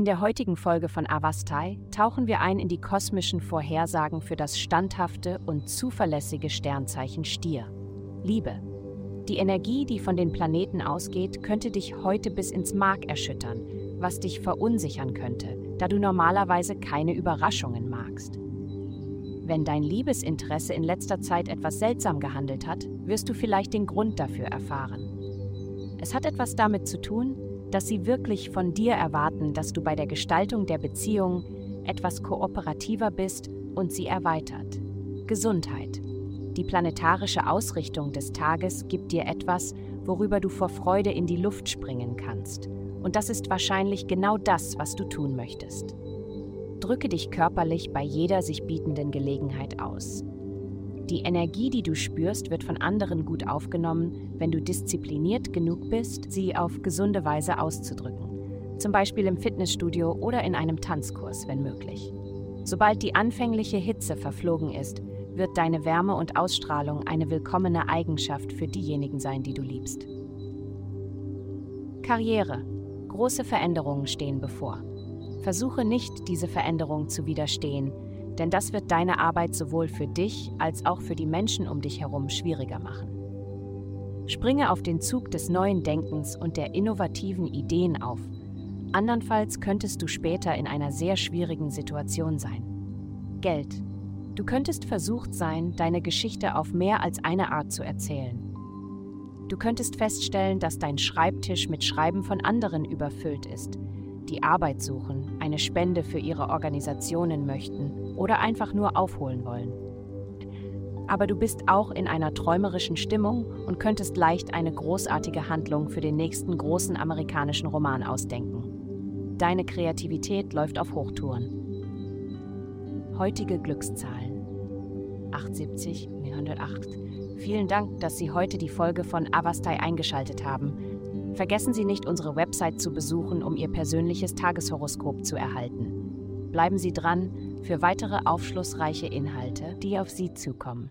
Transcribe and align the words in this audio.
In 0.00 0.06
der 0.06 0.22
heutigen 0.22 0.56
Folge 0.56 0.88
von 0.88 1.06
Avastai 1.06 1.78
tauchen 1.90 2.26
wir 2.26 2.40
ein 2.40 2.58
in 2.58 2.68
die 2.68 2.80
kosmischen 2.80 3.42
Vorhersagen 3.42 4.22
für 4.22 4.34
das 4.34 4.58
standhafte 4.58 5.38
und 5.44 5.68
zuverlässige 5.68 6.48
Sternzeichen 6.48 7.26
Stier. 7.26 7.66
Liebe. 8.22 8.62
Die 9.28 9.36
Energie, 9.36 9.84
die 9.84 9.98
von 9.98 10.16
den 10.16 10.32
Planeten 10.32 10.80
ausgeht, 10.80 11.42
könnte 11.42 11.70
dich 11.70 11.94
heute 12.02 12.30
bis 12.30 12.50
ins 12.50 12.72
Mark 12.72 13.10
erschüttern, 13.10 13.60
was 13.98 14.20
dich 14.20 14.40
verunsichern 14.40 15.12
könnte, 15.12 15.58
da 15.76 15.86
du 15.86 15.98
normalerweise 15.98 16.76
keine 16.76 17.14
Überraschungen 17.14 17.90
magst. 17.90 18.38
Wenn 18.38 19.66
dein 19.66 19.82
Liebesinteresse 19.82 20.72
in 20.72 20.82
letzter 20.82 21.20
Zeit 21.20 21.46
etwas 21.46 21.78
seltsam 21.78 22.20
gehandelt 22.20 22.66
hat, 22.66 22.88
wirst 23.04 23.28
du 23.28 23.34
vielleicht 23.34 23.74
den 23.74 23.84
Grund 23.84 24.18
dafür 24.18 24.46
erfahren. 24.46 25.98
Es 26.00 26.14
hat 26.14 26.24
etwas 26.24 26.56
damit 26.56 26.88
zu 26.88 27.02
tun, 27.02 27.36
dass 27.70 27.86
sie 27.86 28.06
wirklich 28.06 28.50
von 28.50 28.74
dir 28.74 28.94
erwarten, 28.94 29.54
dass 29.54 29.72
du 29.72 29.82
bei 29.82 29.94
der 29.94 30.06
Gestaltung 30.06 30.66
der 30.66 30.78
Beziehung 30.78 31.44
etwas 31.84 32.22
kooperativer 32.22 33.10
bist 33.10 33.50
und 33.74 33.92
sie 33.92 34.06
erweitert. 34.06 34.80
Gesundheit. 35.26 36.00
Die 36.56 36.64
planetarische 36.64 37.46
Ausrichtung 37.46 38.12
des 38.12 38.32
Tages 38.32 38.86
gibt 38.88 39.12
dir 39.12 39.26
etwas, 39.26 39.74
worüber 40.04 40.40
du 40.40 40.48
vor 40.48 40.68
Freude 40.68 41.10
in 41.10 41.26
die 41.26 41.36
Luft 41.36 41.68
springen 41.68 42.16
kannst. 42.16 42.68
Und 43.02 43.16
das 43.16 43.30
ist 43.30 43.48
wahrscheinlich 43.48 44.08
genau 44.08 44.36
das, 44.36 44.76
was 44.78 44.96
du 44.96 45.04
tun 45.04 45.36
möchtest. 45.36 45.94
Drücke 46.80 47.08
dich 47.08 47.30
körperlich 47.30 47.92
bei 47.92 48.02
jeder 48.02 48.42
sich 48.42 48.64
bietenden 48.64 49.10
Gelegenheit 49.10 49.80
aus. 49.80 50.24
Die 51.10 51.22
Energie, 51.22 51.70
die 51.70 51.82
du 51.82 51.96
spürst, 51.96 52.50
wird 52.50 52.62
von 52.62 52.76
anderen 52.76 53.24
gut 53.24 53.48
aufgenommen, 53.48 54.30
wenn 54.38 54.52
du 54.52 54.62
diszipliniert 54.62 55.52
genug 55.52 55.90
bist, 55.90 56.30
sie 56.30 56.54
auf 56.54 56.82
gesunde 56.82 57.24
Weise 57.24 57.58
auszudrücken. 57.58 58.78
Zum 58.78 58.92
Beispiel 58.92 59.26
im 59.26 59.36
Fitnessstudio 59.36 60.12
oder 60.12 60.44
in 60.44 60.54
einem 60.54 60.80
Tanzkurs, 60.80 61.48
wenn 61.48 61.64
möglich. 61.64 62.12
Sobald 62.62 63.02
die 63.02 63.16
anfängliche 63.16 63.76
Hitze 63.76 64.16
verflogen 64.16 64.72
ist, 64.72 65.02
wird 65.34 65.58
deine 65.58 65.84
Wärme 65.84 66.14
und 66.14 66.36
Ausstrahlung 66.36 67.04
eine 67.08 67.28
willkommene 67.28 67.88
Eigenschaft 67.88 68.52
für 68.52 68.68
diejenigen 68.68 69.18
sein, 69.18 69.42
die 69.42 69.54
du 69.54 69.62
liebst. 69.62 70.06
Karriere. 72.02 72.64
Große 73.08 73.42
Veränderungen 73.42 74.06
stehen 74.06 74.40
bevor. 74.40 74.84
Versuche 75.42 75.84
nicht, 75.84 76.28
diese 76.28 76.46
Veränderung 76.46 77.08
zu 77.08 77.26
widerstehen, 77.26 77.92
denn 78.40 78.48
das 78.48 78.72
wird 78.72 78.90
deine 78.90 79.18
Arbeit 79.18 79.54
sowohl 79.54 79.86
für 79.86 80.06
dich 80.06 80.50
als 80.58 80.86
auch 80.86 81.02
für 81.02 81.14
die 81.14 81.26
Menschen 81.26 81.68
um 81.68 81.82
dich 81.82 82.00
herum 82.00 82.30
schwieriger 82.30 82.78
machen. 82.78 83.10
Springe 84.26 84.70
auf 84.70 84.82
den 84.82 85.00
Zug 85.00 85.30
des 85.30 85.50
neuen 85.50 85.82
Denkens 85.82 86.36
und 86.36 86.56
der 86.56 86.74
innovativen 86.74 87.46
Ideen 87.46 88.00
auf. 88.00 88.18
Andernfalls 88.92 89.60
könntest 89.60 90.00
du 90.00 90.06
später 90.06 90.54
in 90.54 90.66
einer 90.66 90.90
sehr 90.90 91.16
schwierigen 91.16 91.70
Situation 91.70 92.38
sein. 92.38 92.64
Geld. 93.42 93.82
Du 94.36 94.44
könntest 94.44 94.86
versucht 94.86 95.34
sein, 95.34 95.76
deine 95.76 96.00
Geschichte 96.00 96.56
auf 96.56 96.72
mehr 96.72 97.02
als 97.02 97.22
eine 97.22 97.52
Art 97.52 97.70
zu 97.70 97.82
erzählen. 97.82 98.38
Du 99.48 99.58
könntest 99.58 99.96
feststellen, 99.96 100.60
dass 100.60 100.78
dein 100.78 100.96
Schreibtisch 100.96 101.68
mit 101.68 101.84
Schreiben 101.84 102.22
von 102.22 102.40
anderen 102.40 102.86
überfüllt 102.86 103.44
ist, 103.44 103.78
die 104.30 104.42
Arbeit 104.42 104.80
suchen, 104.80 105.36
eine 105.40 105.58
Spende 105.58 106.02
für 106.02 106.18
ihre 106.18 106.48
Organisationen 106.48 107.46
möchten 107.46 108.14
oder 108.16 108.38
einfach 108.38 108.72
nur 108.72 108.96
aufholen 108.96 109.44
wollen. 109.44 109.72
Aber 111.08 111.26
du 111.26 111.34
bist 111.34 111.62
auch 111.66 111.90
in 111.90 112.06
einer 112.06 112.32
träumerischen 112.32 112.96
Stimmung 112.96 113.44
und 113.66 113.80
könntest 113.80 114.16
leicht 114.16 114.54
eine 114.54 114.72
großartige 114.72 115.48
Handlung 115.48 115.88
für 115.88 116.00
den 116.00 116.14
nächsten 116.16 116.56
großen 116.56 116.96
amerikanischen 116.96 117.66
Roman 117.66 118.04
ausdenken. 118.04 119.36
Deine 119.36 119.64
Kreativität 119.64 120.52
läuft 120.52 120.78
auf 120.78 120.94
Hochtouren. 120.94 121.56
Heutige 123.18 123.58
Glückszahlen 123.58 124.46
870 125.32 126.08
108. 126.40 126.88
Vielen 127.38 127.68
Dank, 127.68 128.00
dass 128.00 128.18
Sie 128.18 128.30
heute 128.30 128.58
die 128.58 128.68
Folge 128.68 129.04
von 129.04 129.32
Avastai 129.32 129.80
eingeschaltet 129.80 130.44
haben. 130.44 130.89
Vergessen 131.40 131.72
Sie 131.72 131.86
nicht, 131.86 132.04
unsere 132.04 132.36
Website 132.36 132.82
zu 132.82 132.92
besuchen, 132.92 133.42
um 133.42 133.56
Ihr 133.56 133.72
persönliches 133.72 134.34
Tageshoroskop 134.34 135.24
zu 135.24 135.36
erhalten. 135.36 136.50
Bleiben 136.52 136.76
Sie 136.76 136.92
dran 136.92 137.62
für 137.62 137.80
weitere 137.80 138.18
aufschlussreiche 138.26 139.06
Inhalte, 139.06 139.74
die 139.76 139.98
auf 139.98 140.10
Sie 140.10 140.34
zukommen. 140.34 140.90